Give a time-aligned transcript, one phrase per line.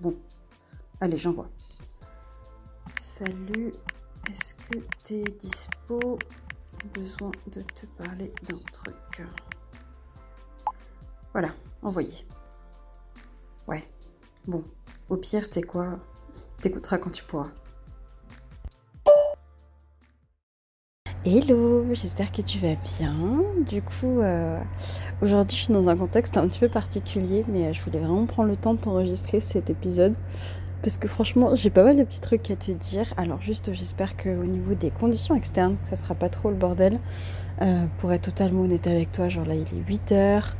[0.00, 0.16] Bon,
[1.00, 1.48] allez, j'en vois.
[2.88, 3.72] Salut,
[4.30, 6.18] est-ce que t'es dispo?
[6.94, 9.22] Besoin de te parler d'un truc.
[11.32, 12.12] Voilà, envoyé.
[13.66, 13.82] Ouais,
[14.46, 14.64] bon,
[15.08, 15.98] au pire, t'es quoi?
[16.62, 17.50] T'écouteras quand tu pourras.
[21.30, 23.14] Hello, j'espère que tu vas bien.
[23.68, 24.58] Du coup, euh,
[25.20, 28.24] aujourd'hui je suis dans un contexte un petit peu particulier, mais euh, je voulais vraiment
[28.24, 30.14] prendre le temps de t'enregistrer cet épisode.
[30.80, 33.12] Parce que franchement, j'ai pas mal de petits trucs à te dire.
[33.18, 36.98] Alors juste, j'espère qu'au niveau des conditions externes, ça sera pas trop le bordel.
[37.60, 40.56] Euh, pour être totalement honnête avec toi, genre là il est 8 heures.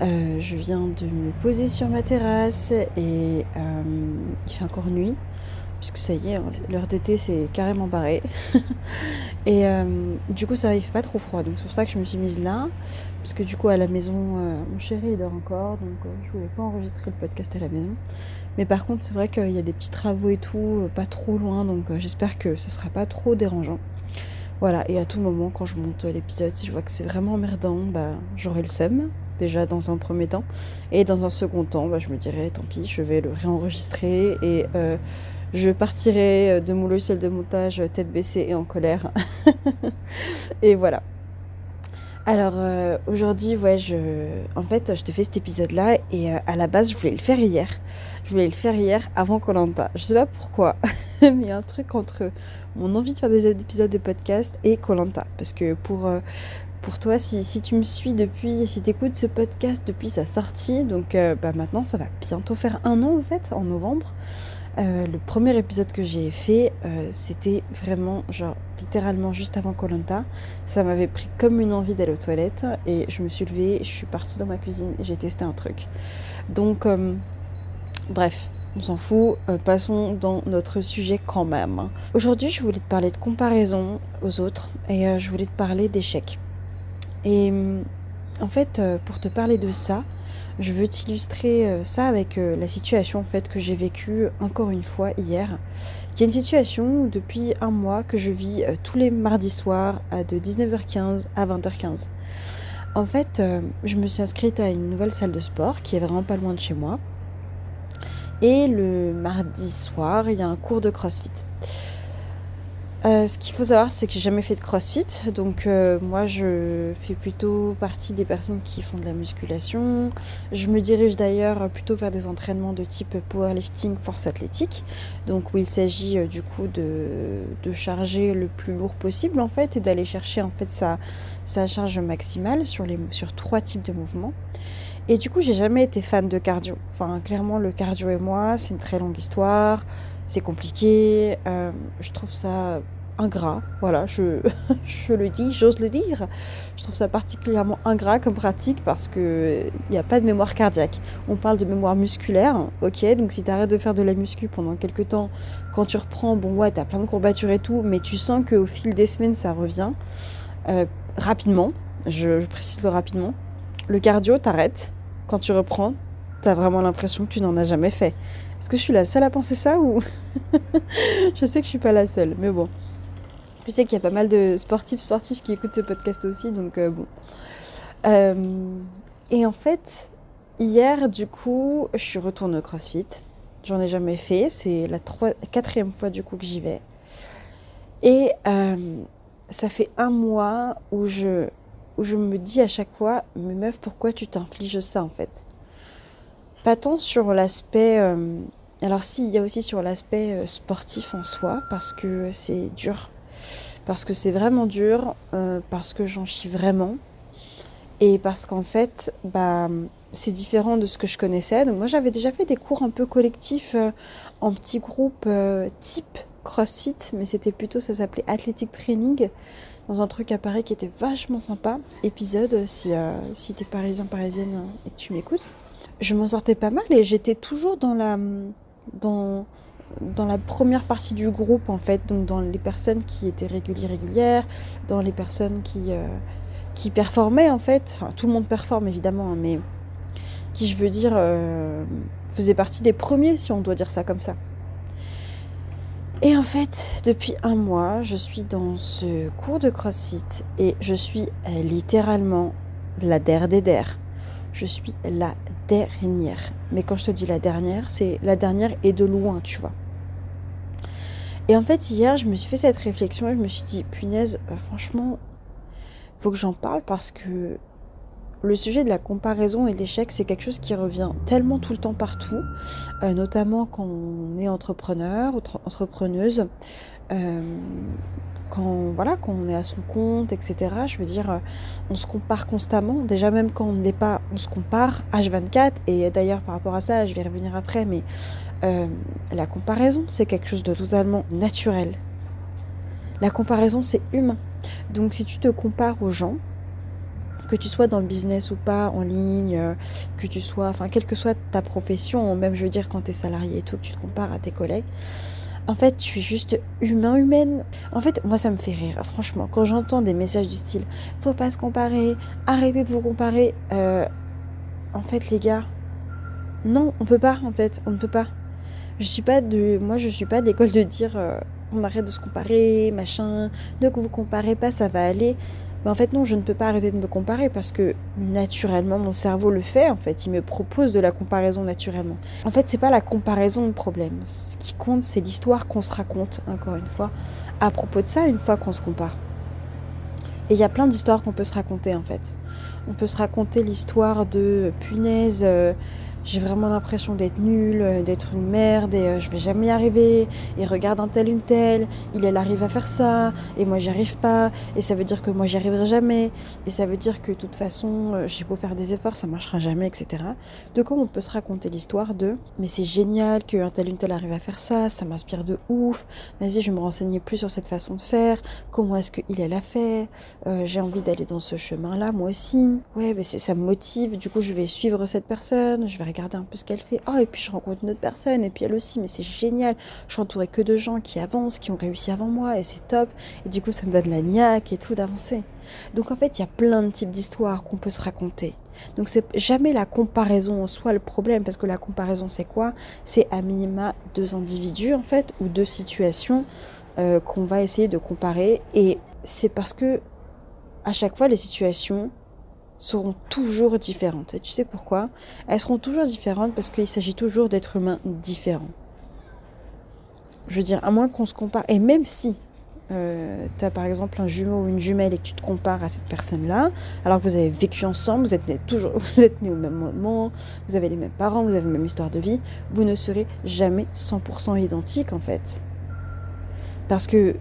[0.00, 5.14] je viens de me poser sur ma terrasse et il fait encore nuit
[5.78, 8.22] puisque ça y est, hein, l'heure d'été c'est carrément barré.
[9.46, 11.98] et euh, du coup ça arrive pas trop froid, donc c'est pour ça que je
[11.98, 12.68] me suis mise là,
[13.22, 16.08] parce que du coup à la maison, euh, mon chéri il dort encore, donc euh,
[16.26, 17.90] je voulais pas enregistrer le podcast à la maison.
[18.56, 21.38] Mais par contre c'est vrai qu'il y a des petits travaux et tout, pas trop
[21.38, 23.78] loin, donc j'espère que ça sera pas trop dérangeant.
[24.60, 27.34] Voilà, et à tout moment quand je monte l'épisode, si je vois que c'est vraiment
[27.34, 30.42] emmerdant, bah, j'aurai le seum, déjà dans un premier temps.
[30.90, 34.34] Et dans un second temps, bah, je me dirai, tant pis, je vais le réenregistrer
[34.42, 34.64] et
[35.54, 39.10] je partirai euh, de mon logiciel de montage euh, tête baissée et en colère.
[40.62, 41.02] et voilà.
[42.26, 43.96] Alors euh, aujourd'hui, ouais, je,
[44.54, 47.38] en fait, je te fais cet épisode-là et à la base, je voulais le faire
[47.38, 47.68] hier.
[48.24, 49.90] Je voulais le faire hier avant Colanta.
[49.94, 50.76] Je sais pas pourquoi,
[51.22, 52.30] mais il y a un truc entre
[52.76, 56.06] mon envie de faire des épisodes de podcast et Colanta, parce que pour
[56.82, 60.26] pour toi, si, si, tu me suis depuis, si tu écoutes ce podcast depuis sa
[60.26, 64.12] sortie, donc bah maintenant ça va bientôt faire un an en fait, en novembre.
[64.78, 70.24] Euh, le premier épisode que j'ai fait, euh, c'était vraiment, genre, littéralement juste avant Colanta.
[70.66, 73.88] Ça m'avait pris comme une envie d'aller aux toilettes et je me suis levée, je
[73.88, 75.86] suis partie dans ma cuisine et j'ai testé un truc.
[76.48, 77.14] Donc, euh,
[78.10, 81.88] bref, on s'en fout, passons dans notre sujet quand même.
[82.14, 86.38] Aujourd'hui, je voulais te parler de comparaison aux autres et je voulais te parler d'échecs.
[87.24, 87.52] Et
[88.40, 90.04] en fait, pour te parler de ça,
[90.58, 94.82] je veux t'illustrer euh, ça avec euh, la situation en que j'ai vécue encore une
[94.82, 95.58] fois hier.
[96.14, 100.02] Qui est une situation depuis un mois que je vis euh, tous les mardis soirs
[100.12, 102.06] de 19h15 à 20h15.
[102.96, 103.40] En fait,
[103.84, 106.54] je me suis inscrite à une nouvelle salle de sport qui est vraiment pas loin
[106.54, 106.98] de chez moi.
[108.40, 111.30] Et le mardi soir, il y a un cours de CrossFit.
[113.04, 115.06] Euh, ce qu'il faut savoir, c'est que j'ai jamais fait de crossfit.
[115.32, 120.10] Donc, euh, moi, je fais plutôt partie des personnes qui font de la musculation.
[120.50, 124.82] Je me dirige d'ailleurs plutôt vers des entraînements de type powerlifting, force athlétique.
[125.28, 129.76] Donc, où il s'agit euh, du coup de, charger le plus lourd possible en fait
[129.76, 130.98] et d'aller chercher en fait sa,
[131.44, 134.32] sa charge maximale sur, les, sur trois types de mouvements.
[135.06, 136.76] Et du coup, j'ai jamais été fan de cardio.
[136.92, 139.84] Enfin, clairement, le cardio et moi, c'est une très longue histoire
[140.28, 141.36] c'est compliqué.
[141.48, 142.80] Euh, je trouve ça
[143.18, 146.28] ingrat, voilà, je, le dis, j'ose le dire.
[146.76, 151.00] Je trouve ça particulièrement ingrat comme pratique parce qu'il n'y a pas de mémoire cardiaque.
[151.28, 154.46] On parle de mémoire musculaire, ok, donc si tu arrêtes de faire de la muscu
[154.46, 155.30] pendant quelques temps,
[155.74, 158.44] quand tu reprends, bon ouais, tu as plein de courbatures et tout, mais tu sens
[158.48, 159.90] qu'au fil des semaines, ça revient
[160.68, 160.84] euh,
[161.16, 161.72] rapidement,
[162.06, 163.34] je, je précise le rapidement.
[163.88, 164.92] Le cardio, t'arrêtes,
[165.26, 165.94] quand tu reprends,
[166.42, 168.14] tu as vraiment l'impression que tu n'en as jamais fait.
[168.60, 170.00] Est-ce que je suis la seule à penser ça ou
[171.34, 172.68] je sais que je suis pas la seule, mais bon.
[173.66, 176.50] Je sais qu'il y a pas mal de sportifs sportifs qui écoutent ce podcast aussi,
[176.50, 177.04] donc euh, bon.
[178.06, 178.78] Euh,
[179.30, 180.10] et en fait,
[180.58, 183.06] hier, du coup, je suis retournée au CrossFit.
[183.64, 184.48] J'en ai jamais fait.
[184.48, 184.98] C'est la
[185.50, 186.80] quatrième fois du coup que j'y vais.
[188.02, 189.02] Et euh,
[189.50, 191.48] ça fait un mois où je,
[191.96, 195.44] où je me dis à chaque fois, mais meuf, pourquoi tu t'infliges ça en fait?
[196.68, 197.98] Pas tant sur l'aspect.
[197.98, 198.40] Euh,
[198.82, 202.68] alors, si, il y a aussi sur l'aspect euh, sportif en soi, parce que c'est
[202.76, 203.08] dur.
[203.86, 206.96] Parce que c'est vraiment dur, euh, parce que j'en chie vraiment.
[208.00, 209.70] Et parce qu'en fait, bah,
[210.12, 211.64] c'est différent de ce que je connaissais.
[211.64, 213.74] Donc, moi, j'avais déjà fait des cours un peu collectifs
[214.42, 215.26] en petits groupes
[215.80, 219.30] type CrossFit, mais c'était plutôt, ça s'appelait Athletic Training,
[219.88, 221.78] dans un truc à Paris qui était vachement sympa.
[222.02, 222.90] Épisode, si,
[223.32, 225.46] si t'es parisien, parisienne et que tu m'écoutes.
[226.00, 228.18] Je m'en sortais pas mal et j'étais toujours dans la,
[229.00, 229.46] dans,
[230.00, 233.90] dans la première partie du groupe en fait, donc dans les personnes qui étaient régulières,
[233.90, 234.46] régulières,
[234.86, 236.06] dans les personnes qui, euh,
[236.74, 239.58] qui performaient en fait, enfin tout le monde performe évidemment, hein, mais
[240.52, 241.84] qui je veux dire euh,
[242.28, 244.34] faisait partie des premiers si on doit dire ça comme ça.
[246.20, 250.94] Et en fait, depuis un mois, je suis dans ce cours de CrossFit et je
[250.94, 252.54] suis littéralement
[253.02, 254.00] la der des der.
[254.52, 255.34] Je suis la
[255.68, 256.52] dernière.
[256.72, 259.72] Mais quand je te dis la dernière, c'est la dernière et de loin, tu vois.
[261.48, 263.84] Et en fait, hier, je me suis fait cette réflexion et je me suis dit,
[263.84, 265.18] punaise, euh, franchement,
[266.18, 267.58] faut que j'en parle parce que
[268.42, 271.72] le sujet de la comparaison et de l'échec, c'est quelque chose qui revient tellement tout
[271.72, 272.40] le temps partout,
[273.02, 276.46] euh, notamment quand on est entrepreneur ou entrepreneuse.
[277.10, 277.58] Euh,
[278.50, 280.74] quand voilà, quand on est à son compte, etc.
[280.86, 281.38] Je veux dire, euh,
[281.90, 283.02] on se compare constamment.
[283.02, 285.72] Déjà même quand on ne pas, on se compare H24.
[285.86, 288.02] Et d'ailleurs par rapport à ça, je vais revenir après, mais
[288.64, 288.86] euh,
[289.32, 291.92] la comparaison, c'est quelque chose de totalement naturel.
[293.20, 294.36] La comparaison, c'est humain.
[294.90, 296.36] Donc si tu te compares aux gens,
[297.48, 299.74] que tu sois dans le business ou pas, en ligne, euh,
[300.16, 303.10] que tu sois, enfin, quelle que soit ta profession, même je veux dire quand tu
[303.10, 304.84] es salarié et tout, que tu te compares à tes collègues,
[305.68, 307.62] en fait, je suis juste humain, humaine.
[307.92, 309.48] En fait, moi, ça me fait rire, franchement.
[309.52, 310.84] Quand j'entends des messages du style
[311.20, 312.16] faut pas se comparer,
[312.46, 313.54] arrêtez de vous comparer.
[313.72, 314.06] Euh,
[314.94, 315.64] en fait, les gars,
[316.64, 318.28] non, on peut pas, en fait, on ne peut pas.
[318.98, 319.78] Je suis pas de.
[319.78, 321.38] Moi, je suis pas d'école de dire euh,
[321.72, 323.50] on arrête de se comparer, machin.
[323.82, 325.36] Ne vous comparez pas, ça va aller.
[325.84, 328.98] Mais en fait, non, je ne peux pas arrêter de me comparer parce que naturellement,
[328.98, 329.90] mon cerveau le fait.
[329.90, 332.16] En fait, il me propose de la comparaison naturellement.
[332.44, 334.18] En fait, c'est pas la comparaison le problème.
[334.24, 337.10] Ce qui compte, c'est l'histoire qu'on se raconte, encore une fois,
[337.60, 339.16] à propos de ça, une fois qu'on se compare.
[340.50, 342.34] Et il y a plein d'histoires qu'on peut se raconter, en fait.
[342.88, 345.42] On peut se raconter l'histoire de punaise.
[345.44, 345.74] Euh,
[346.24, 349.70] j'ai vraiment l'impression d'être nulle, euh, d'être une merde et euh, je vais jamais y
[349.70, 350.28] arriver.
[350.58, 353.88] Et regarde un tel, une telle, il, elle arrive à faire ça et moi j'y
[353.88, 354.50] arrive pas.
[354.76, 356.30] Et ça veut dire que moi j'y arriverai jamais.
[356.66, 359.26] Et ça veut dire que de toute façon, euh, j'ai beau faire des efforts, ça
[359.26, 360.24] marchera jamais, etc.
[360.74, 364.12] De quoi on peut se raconter l'histoire de mais c'est génial qu'un tel, une telle
[364.12, 366.06] arrive à faire ça, ça m'inspire de ouf.
[366.40, 368.38] Vas-y, je vais me renseigner plus sur cette façon de faire.
[368.70, 370.08] Comment est-ce qu'il, elle a fait?
[370.64, 372.68] J'ai envie d'aller dans ce chemin-là, moi aussi.
[372.96, 374.16] Ouais, mais ça me motive.
[374.18, 377.00] Du coup, je vais suivre cette personne, je vais un peu ce qu'elle fait.
[377.06, 379.74] Oh, et puis je rencontre une autre personne, et puis elle aussi, mais c'est génial.
[380.08, 382.86] Je suis entourée que de gens qui avancent, qui ont réussi avant moi, et c'est
[382.88, 383.08] top.
[383.46, 385.42] Et du coup, ça me donne la niaque et tout d'avancer.
[385.94, 388.54] Donc en fait, il y a plein de types d'histoires qu'on peut se raconter.
[388.96, 392.72] Donc c'est jamais la comparaison en soi le problème, parce que la comparaison c'est quoi?
[393.04, 396.44] C'est à minima deux individus en fait, ou deux situations
[396.98, 398.62] euh, qu'on va essayer de comparer.
[398.74, 400.00] Et c'est parce que
[400.84, 402.10] à chaque fois les situations
[402.78, 404.34] seront toujours différentes.
[404.34, 405.10] Et tu sais pourquoi?
[405.48, 408.70] Elles seront toujours différentes parce qu'il s'agit toujours d'êtres humains différents.
[410.46, 412.36] Je veux dire, à moins qu'on se compare, et même si
[412.90, 415.84] euh, tu as par exemple un jumeau ou une jumelle et que tu te compares
[415.84, 416.70] à cette personne-là,
[417.04, 420.32] alors que vous avez vécu ensemble, vous êtes toujours, vous êtes nés au même moment,
[420.68, 422.40] vous avez les mêmes parents, vous avez la même histoire de vie,
[422.70, 425.62] vous ne serez jamais 100% identiques en fait.
[426.88, 427.36] Parce que,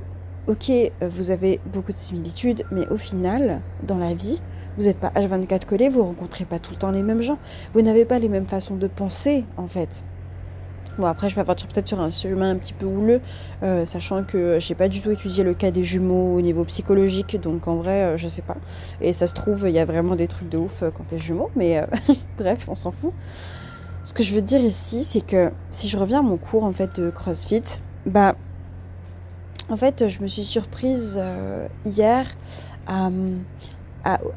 [0.47, 0.69] ok,
[1.01, 4.41] vous avez beaucoup de similitudes, mais au final, dans la vie,
[4.77, 7.39] vous n'êtes pas H24 collé, vous rencontrez pas tout le temps les mêmes gens.
[7.73, 10.03] Vous n'avez pas les mêmes façons de penser, en fait.
[10.97, 13.21] Bon, après, je vais partir peut-être sur un chemin un petit peu houleux,
[13.61, 17.39] euh, sachant que j'ai pas du tout étudié le cas des jumeaux au niveau psychologique,
[17.39, 18.57] donc en vrai, euh, je sais pas.
[18.99, 21.19] Et ça se trouve, il y a vraiment des trucs de ouf euh, quand t'es
[21.19, 21.85] jumeau, mais
[22.39, 23.13] bref, on s'en fout.
[24.03, 26.71] Ce que je veux dire ici, c'est que si je reviens à mon cours en
[26.71, 28.35] fait de CrossFit, bah,
[29.69, 31.21] en fait, je me suis surprise
[31.85, 32.25] hier
[32.87, 33.11] à,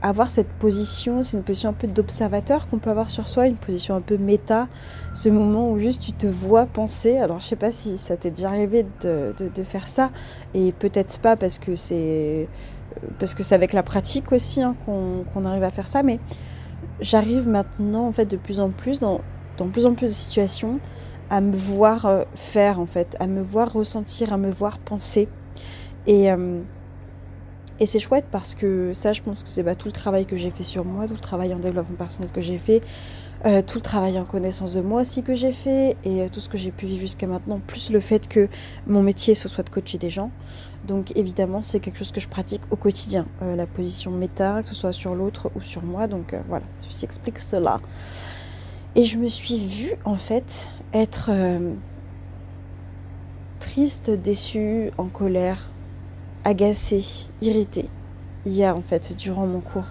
[0.02, 3.56] avoir cette position, c'est une position un peu d'observateur qu'on peut avoir sur soi, une
[3.56, 4.68] position un peu méta,
[5.14, 7.18] ce moment où juste tu te vois penser.
[7.18, 10.10] Alors je sais pas si ça t'est déjà arrivé de, faire ça,
[10.54, 12.48] et peut-être pas parce que c'est
[13.20, 16.18] parce que c'est avec la pratique aussi hein, qu'on arrive à faire ça, mais
[17.00, 19.20] j'arrive maintenant en fait de plus en plus dans,
[19.56, 20.80] dans plus en plus de situations
[21.30, 25.28] à me voir euh, faire en fait, à me voir ressentir, à me voir penser.
[26.06, 26.60] Et euh,
[27.80, 30.36] et c'est chouette parce que ça, je pense que c'est bah, tout le travail que
[30.36, 32.82] j'ai fait sur moi, tout le travail en développement personnel que j'ai fait,
[33.46, 36.40] euh, tout le travail en connaissance de moi aussi que j'ai fait, et euh, tout
[36.40, 38.48] ce que j'ai pu vivre jusqu'à maintenant, plus le fait que
[38.86, 40.30] mon métier ce soit de coacher des gens.
[40.86, 44.68] Donc évidemment, c'est quelque chose que je pratique au quotidien, euh, la position méta, que
[44.68, 46.06] ce soit sur l'autre ou sur moi.
[46.06, 47.80] Donc voilà, je explique cela.
[48.94, 51.30] Et je me suis vue en fait être
[53.58, 55.69] triste, déçue, en colère,
[56.50, 57.04] agacée,
[57.40, 57.88] irritée,
[58.44, 59.86] hier en fait, durant mon cours.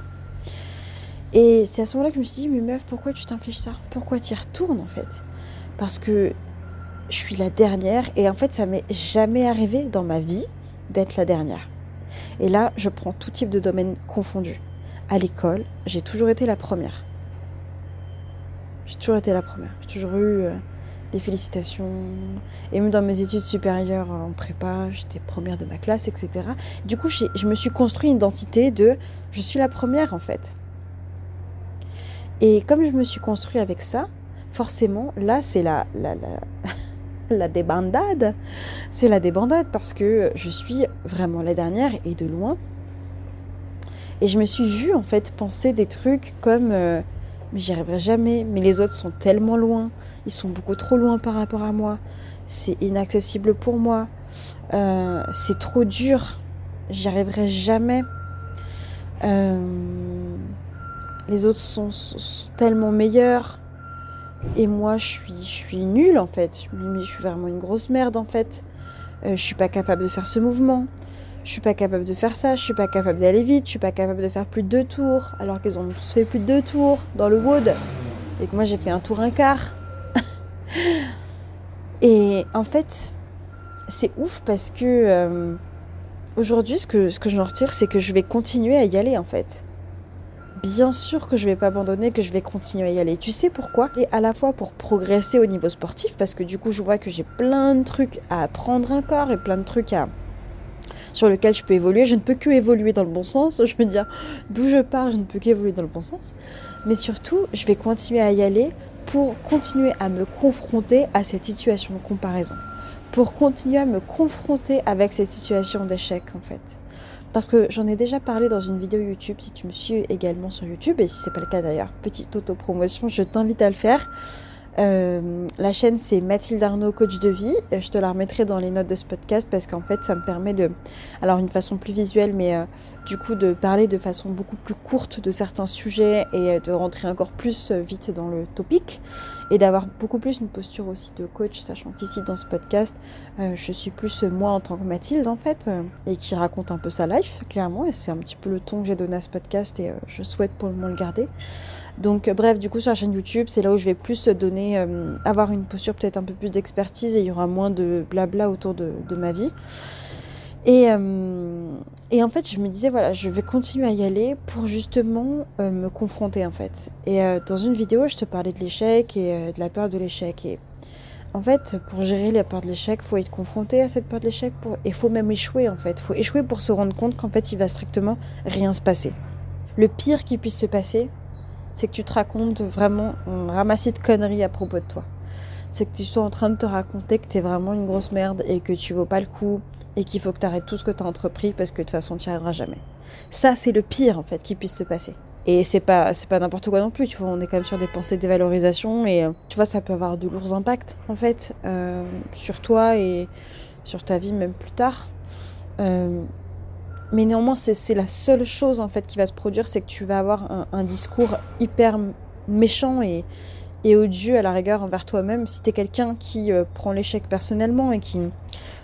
[1.31, 3.57] Et c'est à ce moment-là que je me suis dit, mais meuf, pourquoi tu t'infliges
[3.57, 3.71] ça?
[3.91, 5.23] Pourquoi tu y retournes en fait?
[5.77, 6.33] Parce que
[7.09, 10.45] je suis la dernière et en fait, ça m'est jamais arrivé dans ma vie
[10.89, 11.69] d'être la dernière.
[12.41, 14.59] Et là, je prends tout type de domaine confondu.
[15.09, 17.05] À l'école, j'ai toujours été la première.
[18.85, 19.71] J'ai toujours été la première.
[19.81, 20.47] J'ai toujours eu
[21.11, 21.89] des félicitations.
[22.71, 26.29] Et même dans mes études supérieures en prépa, j'étais première de ma classe, etc.
[26.85, 28.97] Du coup, je me suis construit une identité de
[29.31, 30.55] je suis la première en fait.
[32.41, 34.07] Et comme je me suis construit avec ça,
[34.51, 36.39] forcément, là, c'est la, la, la,
[37.35, 38.33] la débandade.
[38.91, 42.57] C'est la débandade parce que je suis vraiment la dernière et de loin.
[44.21, 47.01] Et je me suis vue, en fait, penser des trucs comme euh,
[47.51, 49.89] mais j'y arriverai jamais, mais les autres sont tellement loin,
[50.25, 51.97] ils sont beaucoup trop loin par rapport à moi,
[52.47, 54.07] c'est inaccessible pour moi,
[54.73, 56.39] euh, c'est trop dur,
[56.89, 58.03] j'y arriverai jamais.
[59.23, 60.35] Euh,
[61.27, 61.89] les autres sont,
[62.57, 63.59] tellement meilleurs.
[64.55, 66.61] Et moi, je suis, nulle en fait.
[66.73, 68.63] Je suis vraiment une grosse merde en fait.
[69.25, 70.85] Euh, je suis pas capable de faire ce mouvement.
[71.43, 72.55] Je suis pas capable de faire ça.
[72.55, 73.65] Je suis pas capable d'aller vite.
[73.65, 75.31] Je suis pas capable de faire plus de deux tours.
[75.39, 77.73] Alors qu'ils ont tous fait plus de deux tours dans le wood.
[78.41, 79.73] Et que moi, j'ai fait un tour un quart.
[82.01, 83.13] Et en fait,
[83.87, 85.55] c'est ouf parce que euh,
[86.37, 89.17] aujourd'hui, ce que, ce que je retire, c'est que je vais continuer à y aller
[89.17, 89.63] en fait
[90.61, 93.17] bien sûr que je vais pas abandonner, que je vais continuer à y aller.
[93.17, 93.89] Tu sais pourquoi?
[93.97, 96.97] Et à la fois pour progresser au niveau sportif, parce que du coup, je vois
[96.97, 100.09] que j'ai plein de trucs à apprendre encore et plein de trucs à
[101.13, 102.05] sur lesquels je peux évoluer.
[102.05, 103.61] Je ne peux que évoluer dans le bon sens.
[103.63, 104.05] Je veux dire,
[104.49, 106.35] d'où je pars, je ne peux qu'évoluer dans le bon sens.
[106.85, 108.71] Mais surtout, je vais continuer à y aller
[109.11, 112.53] pour continuer à me confronter à cette situation de comparaison.
[113.11, 116.77] Pour continuer à me confronter avec cette situation d'échec, en fait.
[117.33, 120.51] Parce que j'en ai déjà parlé dans une vidéo YouTube, si tu me suis également
[120.51, 123.75] sur YouTube, et si c'est pas le cas d'ailleurs, petite auto-promotion, je t'invite à le
[123.75, 124.11] faire.
[124.77, 127.55] Euh, la chaîne c'est Mathilde Arnaud, coach de vie.
[127.71, 130.23] Je te la remettrai dans les notes de ce podcast parce qu'en fait ça me
[130.23, 130.71] permet de,
[131.21, 132.65] alors une façon plus visuelle, mais euh,
[133.05, 136.71] du coup de parler de façon beaucoup plus courte de certains sujets et euh, de
[136.71, 139.01] rentrer encore plus vite dans le topic
[139.51, 142.95] et d'avoir beaucoup plus une posture aussi de coach, sachant qu'ici dans ce podcast
[143.55, 145.69] je suis plus moi en tant que Mathilde en fait
[146.05, 148.81] et qui raconte un peu sa life clairement et c'est un petit peu le ton
[148.81, 151.27] que j'ai donné à ce podcast et je souhaite pour le moment le garder.
[151.99, 154.77] Donc bref, du coup sur la chaîne YouTube, c'est là où je vais plus donner,
[154.77, 158.05] euh, avoir une posture peut-être un peu plus d'expertise et il y aura moins de
[158.09, 159.51] blabla autour de, ma vie.
[160.65, 161.71] Et, euh,
[162.11, 165.45] et, en fait, je me disais, voilà, je vais continuer à y aller pour justement
[165.59, 166.89] euh, me confronter en fait.
[167.05, 170.45] Et dans une vidéo, je te parlais de l'échec et de la peur de l'échec.
[170.45, 170.59] Et
[171.33, 174.25] en fait, pour gérer la peur de l'échec, faut être confronté à cette peur de
[174.25, 174.53] l'échec.
[174.61, 174.75] Pour...
[174.85, 175.91] Et il faut même échouer en fait.
[175.97, 179.11] Il faut échouer pour se rendre compte qu'en fait, il va strictement rien se passer.
[179.77, 181.09] Le pire qui puisse se passer,
[181.79, 185.05] c'est que tu te racontes vraiment un ramassis de conneries à propos de toi.
[185.69, 188.11] C'est que tu sois en train de te raconter que tu es vraiment une grosse
[188.11, 189.61] merde et que tu vaux pas le coup
[189.95, 191.83] et qu'il faut que tu arrêtes tout ce que tu as entrepris parce que de
[191.83, 192.79] toute façon tu n'y arriveras jamais.
[193.29, 195.15] Ça, c'est le pire en fait qui puisse se passer.
[195.45, 197.63] Et c'est pas, c'est pas n'importe quoi non plus, tu vois, on est quand même
[197.63, 200.97] sur des pensées de dévalorisation et euh, tu vois, ça peut avoir de lourds impacts
[201.07, 203.29] en fait euh, sur toi et
[203.85, 205.07] sur ta vie même plus tard.
[205.79, 206.23] Euh,
[207.11, 210.05] mais néanmoins, c'est la seule chose en fait qui va se produire, c'est que tu
[210.05, 211.97] vas avoir un, discours hyper
[212.47, 213.23] méchant et,
[213.95, 215.47] odieux à la rigueur envers toi-même.
[215.47, 218.19] Si tu es quelqu'un qui euh, prend l'échec personnellement et qui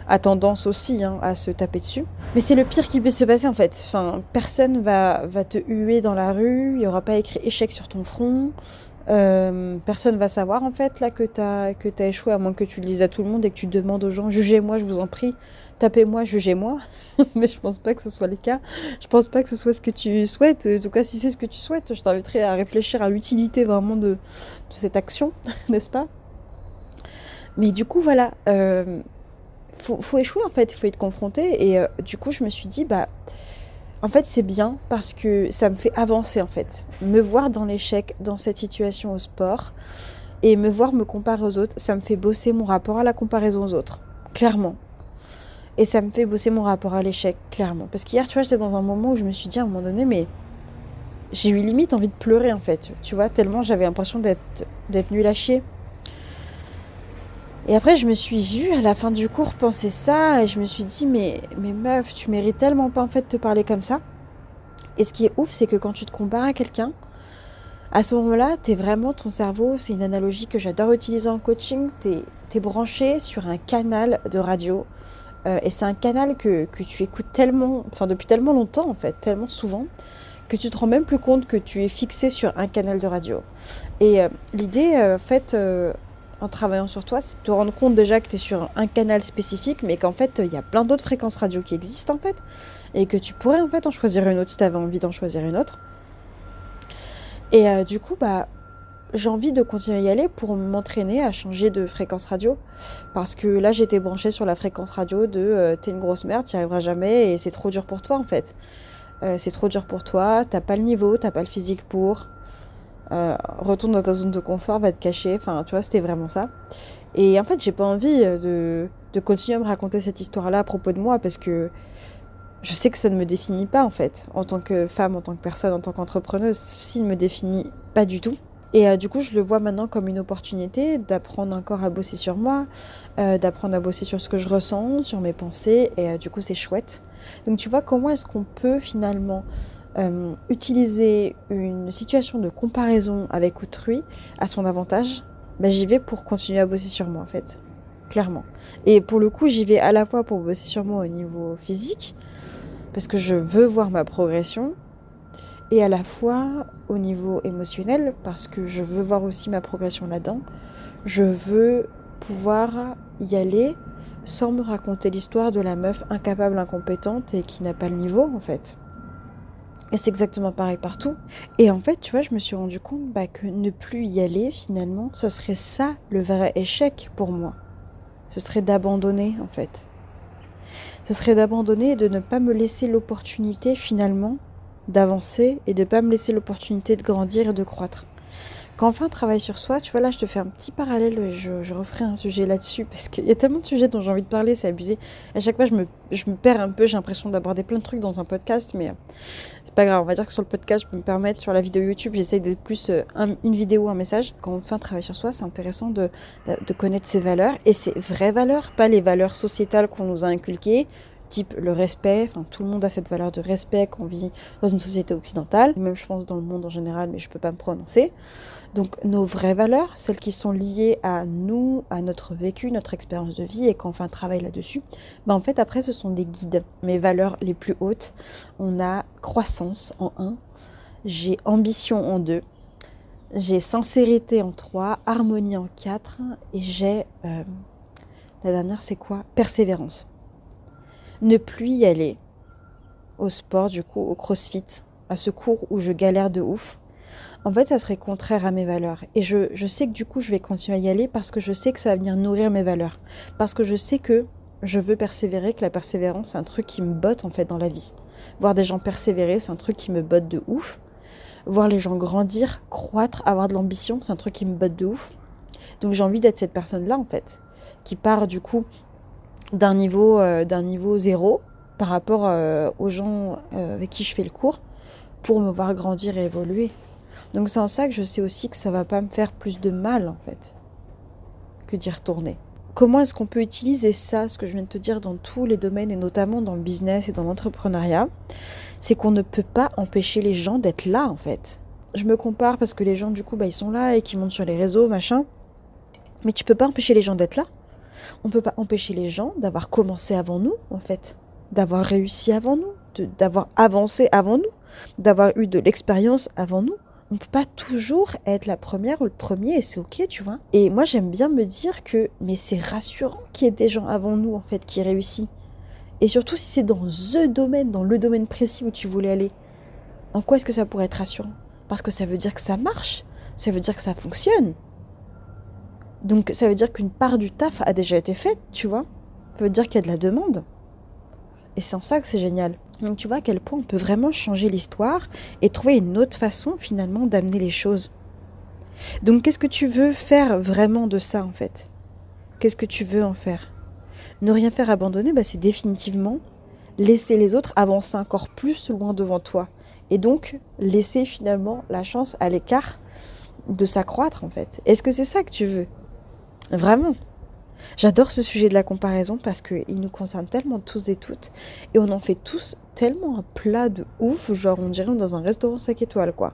[0.08, 2.06] a tendance aussi hein, à se taper dessus.
[2.34, 3.88] Mais c'est le pire qui puisse se passer en fait.
[4.34, 7.88] Personne va, va te huer dans la rue, il n'y aura pas écrit échec sur
[7.88, 8.52] ton front.
[9.08, 12.54] Euh, personne va savoir en fait là que tu as, que as échoué, à moins
[12.54, 14.80] que tu le dises à tout le monde et que tu demandes aux gens jugez-moi,
[14.80, 15.36] je vous en prie,
[15.80, 16.80] tapez-moi, jugez-moi.
[17.36, 18.60] Mais je pense pas que ce soit le cas.
[19.00, 20.68] Je pense pas que ce soit ce que tu souhaites.
[20.68, 23.64] En tout cas, si c'est ce que tu souhaites, je t'inviterai à réfléchir à l'utilité
[23.64, 24.18] vraiment de,
[24.70, 25.32] cette action,
[25.70, 26.08] n'est-ce pas?
[27.58, 28.32] Mais du coup, voilà.
[28.50, 29.02] Euh,
[29.78, 31.70] faut, faut, échouer en fait, il faut être confronté.
[31.70, 33.08] Et euh, du coup, je me suis dit, bah
[34.02, 36.86] en fait, c'est bien parce que ça me fait avancer en fait.
[37.02, 39.74] Me voir dans l'échec, dans cette situation au sport,
[40.44, 43.14] et me voir me comparer aux autres, ça me fait bosser mon rapport à la
[43.14, 44.00] comparaison aux autres,
[44.34, 44.76] clairement.
[45.78, 47.88] Et ça me fait bosser mon rapport à l'échec, clairement.
[47.92, 49.66] Parce qu'hier, tu vois, j'étais dans un moment où je me suis dit à un
[49.66, 50.28] moment donné, mais
[51.32, 52.92] j'ai eu limite envie de pleurer en fait.
[53.02, 55.64] Tu vois, tellement j'avais l'impression d'être, d'être nulle à chier.
[57.68, 60.60] Et après, je me suis vue à la fin du cours penser ça et je
[60.60, 63.64] me suis dit, mais, mais meuf, tu mérites tellement pas en fait de te parler
[63.64, 64.02] comme ça.
[64.98, 66.94] Et ce qui est ouf, c'est que quand tu te compares à quelqu'un,
[67.92, 71.90] à ce moment-là, t'es vraiment ton cerveau, c'est une analogie que j'adore utiliser en coaching,
[72.00, 74.86] t'es es branché sur un canal de radio.
[75.46, 79.12] Euh, et c'est un canal que, que, tu écoutes tellement, enfin depuis tellement longtemps en
[79.12, 79.86] tellement souvent,
[80.48, 83.08] que tu te rends même plus compte que tu es fixé sur un canal de
[83.08, 83.42] radio.
[84.00, 85.56] Et euh, l'idée, en fait,
[86.42, 88.88] en travaillant sur toi, c'est de te rendre compte déjà que tu es sur un
[88.88, 92.20] canal spécifique, mais qu'en fait, il y a plein d'autres fréquences radio qui existent en
[92.20, 92.36] fait,
[92.94, 95.12] et que tu pourrais en fait en choisir une autre si tu avais envie d'en
[95.12, 95.80] choisir une autre.
[97.52, 98.48] Et euh, du coup, bah,
[99.16, 102.58] j'ai envie de continuer à y aller pour m'entraîner à changer de fréquence radio.
[103.14, 106.46] Parce que là, j'étais branchée sur la fréquence radio de euh, t'es une grosse merde,
[106.46, 108.56] t'y arriveras jamais et c'est trop dur pour toi en fait.
[109.24, 112.28] Euh, c'est trop dur pour toi, t'as pas le niveau, t'as pas le physique pour.
[113.10, 115.36] retourne dans ta zone de confort, va te cacher.
[115.36, 116.50] Enfin, tu vois, c'était vraiment ça.
[117.16, 120.64] Et en fait, j'ai pas envie de, de continuer à me raconter cette histoire-là à
[120.64, 121.70] propos de moi parce que
[122.66, 125.22] je sais que ça ne me définit pas en fait, en tant que femme, en
[125.22, 128.38] tant que personne, en tant qu'entrepreneuse, ceci ne me définit pas du tout.
[128.76, 132.18] Et euh, du coup, je le vois maintenant comme une opportunité d'apprendre encore à bosser
[132.18, 132.68] sur moi,
[133.18, 136.30] euh, d'apprendre à bosser sur ce que je ressens, sur mes pensées, et euh, du
[136.30, 137.02] coup, c'est chouette.
[137.48, 139.44] Donc, tu vois, comment est-ce qu'on peut finalement
[140.50, 144.04] utiliser une situation de comparaison avec autrui
[144.38, 145.24] à son avantage?
[145.62, 147.60] Ben, J'y vais pour continuer à bosser sur moi, en fait,
[148.10, 148.44] clairement.
[148.86, 151.56] Et pour le coup, j'y vais à la fois pour bosser sur moi au niveau
[151.56, 152.14] physique,
[152.92, 154.74] parce que je veux voir ma progression
[155.72, 160.08] et à la fois au niveau émotionnel parce que je veux voir aussi ma progression
[160.08, 160.42] là-dedans.
[161.06, 161.88] Je veux
[162.22, 163.76] pouvoir y aller
[164.24, 168.30] sans me raconter l'histoire de la meuf incapable, incompétente et qui n'a pas le niveau
[168.34, 168.78] en fait.
[169.92, 171.16] Et c'est exactement pareil partout.
[171.60, 174.20] Et en fait, tu vois, je me suis rendu compte bah, que ne plus y
[174.20, 177.54] aller, finalement, ce serait ça le vrai échec pour moi.
[178.30, 179.88] Ce serait d'abandonner en fait
[181.06, 184.38] ce serait d'abandonner et de ne pas me laisser l'opportunité finalement
[184.88, 188.06] d'avancer et de ne pas me laisser l'opportunité de grandir et de croître.
[188.78, 190.74] Quand on fait un travail sur soi, tu vois, là, je te fais un petit
[190.74, 194.02] parallèle, je, je referai un sujet là-dessus, parce qu'il y a tellement de sujets dont
[194.02, 195.00] j'ai envie de parler, c'est abusé.
[195.34, 197.84] À chaque fois, je me, je me perds un peu, j'ai l'impression d'aborder plein de
[197.84, 198.94] trucs dans un podcast, mais euh,
[199.64, 200.02] c'est pas grave.
[200.02, 202.16] On va dire que sur le podcast, je peux me permettre, sur la vidéo YouTube,
[202.16, 203.04] j'essaye d'être plus euh,
[203.46, 204.36] une vidéo, un message.
[204.42, 206.10] Quand on fait un travail sur soi, c'est intéressant de,
[206.46, 210.28] de connaître ses valeurs, et ses vraies valeurs, pas les valeurs sociétales qu'on nous a
[210.28, 210.86] inculquées,
[211.30, 212.28] type le respect.
[212.30, 215.74] Enfin, tout le monde a cette valeur de respect qu'on vit dans une société occidentale,
[215.78, 218.12] même je pense dans le monde en général, mais je ne peux pas me prononcer.
[218.76, 223.34] Donc nos vraies valeurs, celles qui sont liées à nous, à notre vécu, notre expérience
[223.34, 224.82] de vie, et qu'on fait un travail là-dessus,
[225.28, 226.62] ben en fait après ce sont des guides.
[226.84, 228.14] Mes valeurs les plus hautes,
[228.60, 230.36] on a croissance en 1,
[231.06, 232.42] j'ai ambition en 2,
[233.34, 236.20] j'ai sincérité en 3, harmonie en 4,
[236.54, 237.06] et j'ai...
[237.24, 237.44] Euh,
[238.44, 239.24] la dernière c'est quoi?
[239.36, 240.06] Persévérance
[241.22, 242.18] ne plus y aller
[243.18, 244.64] au sport, du coup, au crossfit,
[245.10, 246.80] à ce cours où je galère de ouf,
[247.46, 249.06] en fait, ça serait contraire à mes valeurs.
[249.14, 251.40] Et je, je, sais que du coup, je vais continuer à y aller parce que
[251.40, 253.00] je sais que ça va venir nourrir mes valeurs.
[253.38, 254.26] Parce que je sais que
[254.64, 257.60] je veux persévérer, que la persévérance, c'est un truc qui me botte en fait dans
[257.60, 257.94] la vie.
[258.40, 260.80] Voir des gens persévérer, c'est un truc qui me botte de ouf.
[261.46, 264.88] Voir les gens grandir, croître, avoir de l'ambition, c'est un truc qui me botte de
[264.88, 265.14] ouf.
[265.82, 267.40] Donc j'ai envie d'être cette personne-là en fait,
[267.84, 268.66] qui part du coup
[269.54, 271.42] d'un niveau, euh, niveau zéro
[271.78, 274.60] par rapport euh, aux gens euh, avec qui je fais le cours
[275.22, 276.72] pour me voir grandir et évoluer.
[277.34, 279.60] Donc c'est en ça que je sais aussi que ça va pas me faire plus
[279.60, 280.54] de mal en fait
[281.68, 282.38] que d'y retourner.
[282.76, 285.46] Comment est-ce qu'on peut utiliser ça, ce que je viens de te dire, dans tous
[285.46, 288.08] les domaines et notamment dans le business et dans l'entrepreneuriat?
[288.80, 291.60] C'est qu'on ne peut pas empêcher les gens d'être là en fait.
[291.96, 294.18] Je me compare parce que les gens du coup bah, ils sont là et qui
[294.18, 295.26] montent sur les réseaux, machin.
[296.26, 297.46] Mais tu peux pas empêcher les gens d'être là
[298.26, 301.16] on ne peut pas empêcher les gens d'avoir commencé avant nous, en fait,
[301.52, 302.74] d'avoir réussi avant nous,
[303.20, 304.50] d'avoir avancé avant nous,
[304.98, 306.74] d'avoir eu de l'expérience avant nous.
[307.12, 310.24] On ne peut pas toujours être la première ou le premier et c'est ok, tu
[310.24, 310.40] vois.
[310.54, 313.86] Et moi, j'aime bien me dire que, mais c'est rassurant qu'il y ait des gens
[313.86, 315.28] avant nous, en fait, qui réussissent.
[316.02, 319.30] Et surtout si c'est dans the domaine, dans le domaine précis où tu voulais aller.
[320.16, 321.34] En quoi est-ce que ça pourrait être rassurant?
[321.68, 324.56] Parce que ça veut dire que ça marche, ça veut dire que ça fonctionne,
[326.06, 328.86] donc ça veut dire qu'une part du taf a déjà été faite, tu vois.
[329.38, 330.44] Ça veut dire qu'il y a de la demande.
[331.58, 332.60] Et c'est en ça que c'est génial.
[332.80, 335.08] Donc tu vois à quel point on peut vraiment changer l'histoire
[335.42, 337.92] et trouver une autre façon finalement d'amener les choses.
[339.02, 341.70] Donc qu'est-ce que tu veux faire vraiment de ça en fait?
[342.40, 343.52] Qu'est-ce que tu veux en faire?
[344.22, 346.20] Ne rien faire abandonner, bah, c'est définitivement
[346.78, 349.48] laisser les autres avancer encore plus loin devant toi.
[349.90, 352.80] Et donc laisser finalement la chance à l'écart
[353.48, 354.62] de s'accroître en fait.
[354.66, 355.68] Est-ce que c'est ça que tu veux?
[356.52, 356.96] Vraiment.
[357.78, 361.32] J'adore ce sujet de la comparaison parce qu'il nous concerne tellement tous et toutes
[361.74, 365.22] et on en fait tous tellement un plat de ouf, genre on dirait dans un
[365.22, 366.34] restaurant 5 étoiles quoi.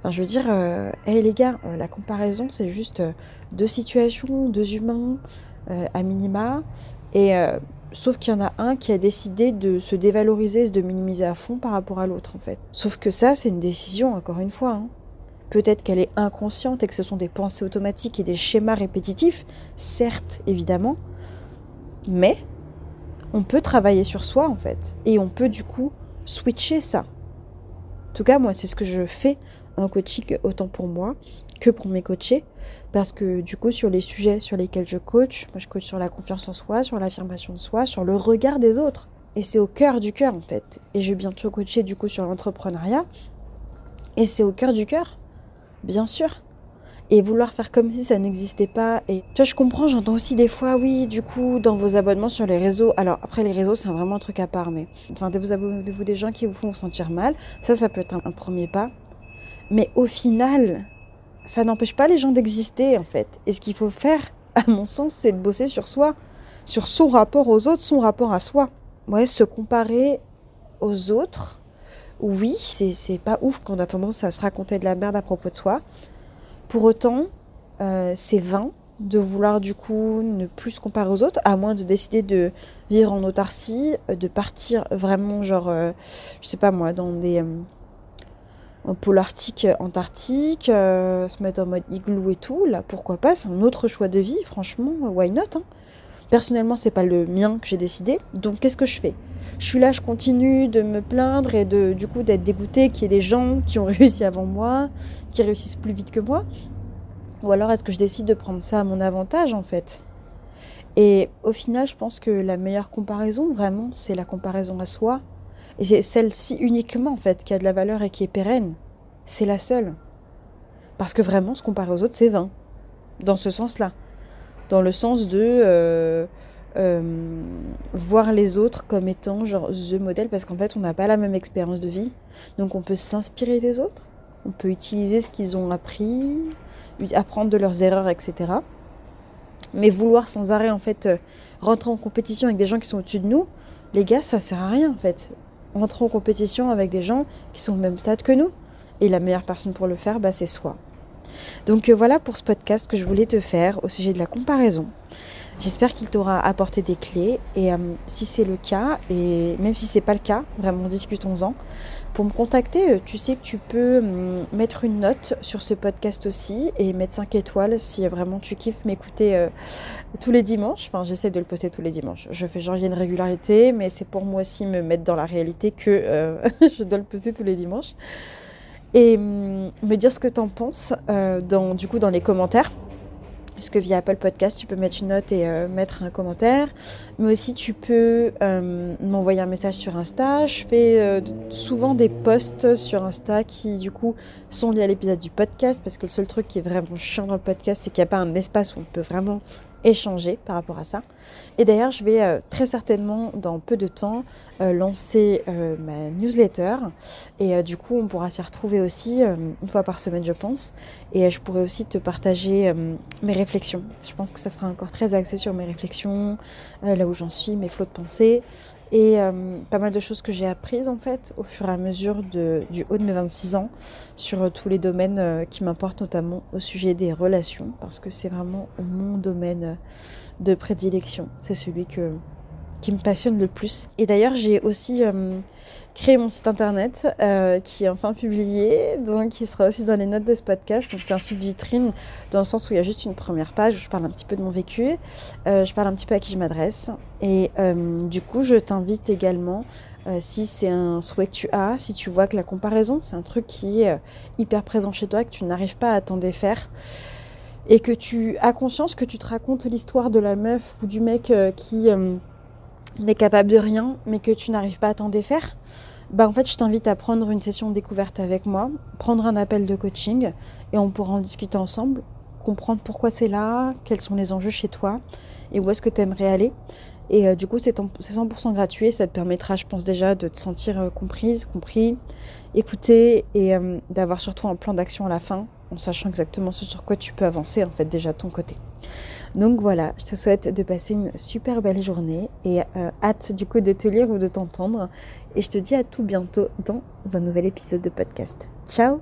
[0.00, 3.12] Enfin, je veux dire, euh, les gars, euh, la comparaison c'est juste euh,
[3.52, 5.18] deux situations, deux humains
[5.92, 6.62] à minima
[7.12, 7.34] et
[7.92, 11.34] Sauf qu'il y en a un qui a décidé de se dévaloriser, de minimiser à
[11.34, 12.58] fond par rapport à l'autre, en fait.
[12.70, 14.72] Sauf que ça, c'est une décision, encore une fois.
[14.72, 14.88] Hein.
[15.50, 19.46] Peut-être qu'elle est inconsciente et que ce sont des pensées automatiques et des schémas répétitifs,
[19.76, 20.96] certes, évidemment.
[22.06, 22.36] Mais
[23.32, 24.94] on peut travailler sur soi, en fait.
[25.04, 25.92] Et on peut, du coup,
[26.24, 27.00] switcher ça.
[27.00, 29.38] En tout cas, moi, c'est ce que je fais
[29.76, 31.14] en coaching, autant pour moi
[31.60, 32.44] que pour mes coachés.
[32.92, 35.98] Parce que du coup, sur les sujets sur lesquels je coach, moi je coach sur
[35.98, 39.08] la confiance en soi, sur l'affirmation de soi, sur le regard des autres.
[39.36, 40.80] Et c'est au cœur du cœur en fait.
[40.94, 43.04] Et je vais bientôt coacher du coup sur l'entrepreneuriat.
[44.16, 45.17] Et c'est au cœur du cœur,
[45.84, 46.42] bien sûr.
[47.10, 49.02] Et vouloir faire comme si ça n'existait pas.
[49.08, 52.28] Et tu vois, je comprends, j'entends aussi des fois, oui, du coup, dans vos abonnements
[52.28, 52.92] sur les réseaux.
[52.98, 56.16] Alors après, les réseaux, c'est vraiment un truc à part, mais enfin, vous abonnez-vous des
[56.16, 57.34] gens qui vous font vous sentir mal.
[57.62, 58.90] Ça, ça peut être un premier pas.
[59.70, 60.84] Mais au final,
[61.46, 63.40] ça n'empêche pas les gens d'exister en fait.
[63.46, 64.20] Et ce qu'il faut faire,
[64.54, 66.14] à mon sens, c'est de bosser sur soi,
[66.64, 68.68] sur son rapport aux autres, son rapport à soi.
[69.06, 70.20] Ouais, se comparer
[70.82, 71.57] aux autres,
[72.20, 75.50] oui, c'est pas ouf qu'on a tendance à se raconter de la merde à propos
[75.50, 75.80] de soi.
[76.68, 77.26] Pour autant,
[77.80, 81.74] euh, c'est vain de vouloir du coup ne plus se comparer aux autres, à moins
[81.74, 82.50] de décider de
[82.90, 85.92] vivre en autarcie, de partir vraiment genre, euh,
[86.40, 87.40] je sais pas moi, dans des...
[87.40, 87.60] Euh,
[88.84, 93.34] en pôle arctique, antarctique, euh, se mettre en mode igloo et tout, là pourquoi pas,
[93.34, 95.62] c'est un autre choix de vie, franchement, why not hein.
[96.30, 99.14] Personnellement, c'est pas le mien que j'ai décidé, donc qu'est-ce que je fais?
[99.58, 103.02] Je suis là, je continue de me plaindre et de du coup d'être dégoûtée qu'il
[103.02, 104.90] y ait des gens qui ont réussi avant moi,
[105.32, 106.44] qui réussissent plus vite que moi,
[107.42, 110.02] ou alors est-ce que je décide de prendre ça à mon avantage en fait?
[110.96, 115.20] Et au final, je pense que la meilleure comparaison, vraiment, c'est la comparaison à soi,
[115.78, 118.74] et c'est celle-ci uniquement, en fait, qui a de la valeur et qui est pérenne.
[119.24, 119.94] C'est la seule.
[120.96, 122.50] Parce que vraiment, se comparer aux autres, c'est vain.
[123.20, 123.92] Dans ce sens-là.
[124.68, 126.26] Dans le sens de euh,
[126.76, 127.02] euh,
[127.92, 131.16] voir les autres comme étant genre the modèle, parce qu'en fait, on n'a pas la
[131.16, 132.12] même expérience de vie.
[132.58, 134.02] Donc, on peut s'inspirer des autres.
[134.46, 136.40] On peut utiliser ce qu'ils ont appris,
[137.14, 138.52] apprendre de leurs erreurs, etc.
[139.74, 141.16] Mais vouloir sans arrêt, en fait, euh,
[141.60, 143.46] rentrer en compétition avec des gens qui sont au-dessus de nous,
[143.94, 145.32] les gars, ça sert à rien, en fait
[145.74, 148.50] rentrer en compétition avec des gens qui sont au même stade que nous.
[149.00, 150.76] Et la meilleure personne pour le faire, bah, c'est soi.
[151.66, 154.26] Donc euh, voilà pour ce podcast que je voulais te faire au sujet de la
[154.26, 154.86] comparaison.
[155.60, 159.86] J'espère qu'il t'aura apporté des clés et euh, si c'est le cas, et même si
[159.86, 161.54] c'est pas le cas, vraiment discutons-en.
[162.14, 165.74] Pour me contacter, euh, tu sais que tu peux hum, mettre une note sur ce
[165.74, 169.48] podcast aussi et mettre 5 étoiles si vraiment tu kiffes m'écouter
[170.20, 170.88] tous les dimanches.
[170.88, 172.28] Enfin, j'essaie de le poster tous les dimanches.
[172.30, 175.26] Je fais genre, il une régularité, mais c'est pour moi aussi me mettre dans la
[175.26, 176.38] réalité que
[176.78, 177.94] je dois le poster tous les dimanches.
[178.94, 182.20] Et hum, me dire ce que tu en penses euh, dans, du coup, dans les
[182.20, 182.70] commentaires.
[183.54, 186.68] Parce que via Apple Podcast, tu peux mettre une note et euh, mettre un commentaire.
[187.18, 188.30] Mais aussi, tu peux
[189.00, 190.46] m'envoyer un message sur Insta.
[190.46, 194.14] Je fais souvent des posts sur Insta qui, du coup,
[194.48, 195.80] sont liés à l'épisode du podcast.
[195.82, 198.06] Parce que le seul truc qui est vraiment chiant dans le podcast, c'est qu'il n'y
[198.06, 199.40] a pas un espace où on peut vraiment
[199.84, 201.02] échanger par rapport à ça.
[201.58, 204.24] Et d'ailleurs, je vais euh, très certainement, dans peu de temps,
[204.60, 206.76] euh, lancer euh, ma newsletter.
[207.40, 210.72] Et du coup, on pourra s'y retrouver aussi une fois par semaine, je pense.
[211.12, 212.72] Et je pourrai aussi te partager
[213.22, 213.82] mes réflexions.
[214.06, 216.36] Je pense que ça sera encore très axé sur mes réflexions,
[216.82, 218.42] là où j'en suis, mes flots de pensée.
[218.90, 219.18] Et
[219.68, 222.86] pas mal de choses que j'ai apprises en fait au fur et à mesure du
[222.88, 223.68] haut de mes 26 ans
[224.16, 228.68] sur tous les domaines qui m'importent, notamment au sujet des relations, parce que c'est vraiment
[228.82, 229.76] mon domaine
[230.40, 231.28] de prédilection.
[231.42, 232.12] C'est celui que,
[232.80, 233.88] qui me passionne le plus.
[233.98, 235.38] Et d'ailleurs, j'ai aussi euh,
[235.94, 240.06] créé mon site internet euh, qui est enfin publié, donc qui sera aussi dans les
[240.06, 240.90] notes de ce podcast.
[240.90, 241.92] Donc c'est un site vitrine
[242.30, 244.10] dans le sens où il y a juste une première page où je parle un
[244.10, 244.96] petit peu de mon vécu,
[245.46, 246.90] euh, je parle un petit peu à qui je m'adresse.
[247.20, 247.50] Et
[248.08, 249.64] du coup, je t'invite également
[250.20, 253.22] si c'est un souhait que tu as, si tu vois que la comparaison, c'est un
[253.22, 253.98] truc qui est
[254.38, 256.70] hyper présent chez toi, que tu n'arrives pas à t'en défaire,
[257.68, 261.00] et que tu as conscience que tu te racontes l'histoire de la meuf ou du
[261.00, 261.90] mec qui
[262.98, 265.56] n'est capable de rien, mais que tu n'arrives pas à t'en défaire,
[266.10, 269.66] bah en fait je t'invite à prendre une session découverte avec moi, prendre un appel
[269.66, 270.32] de coaching
[270.72, 272.02] et on pourra en discuter ensemble,
[272.42, 275.00] comprendre pourquoi c'est là, quels sont les enjeux chez toi
[275.52, 276.52] et où est-ce que tu aimerais aller.
[277.10, 278.92] Et euh, du coup, c'est 100% gratuit.
[278.92, 281.96] Ça te permettra, je pense déjà, de te sentir comprise, compris,
[282.54, 283.54] écouté et
[283.88, 287.12] d'avoir surtout un plan d'action à la fin en sachant exactement ce sur quoi tu
[287.12, 288.56] peux avancer en fait déjà de ton côté.
[289.34, 293.46] Donc voilà, je te souhaite de passer une super belle journée et euh, hâte du
[293.46, 294.88] coup de te lire ou de t'entendre.
[295.36, 296.82] Et je te dis à tout bientôt dans
[297.14, 298.48] un nouvel épisode de podcast.
[298.68, 299.00] Ciao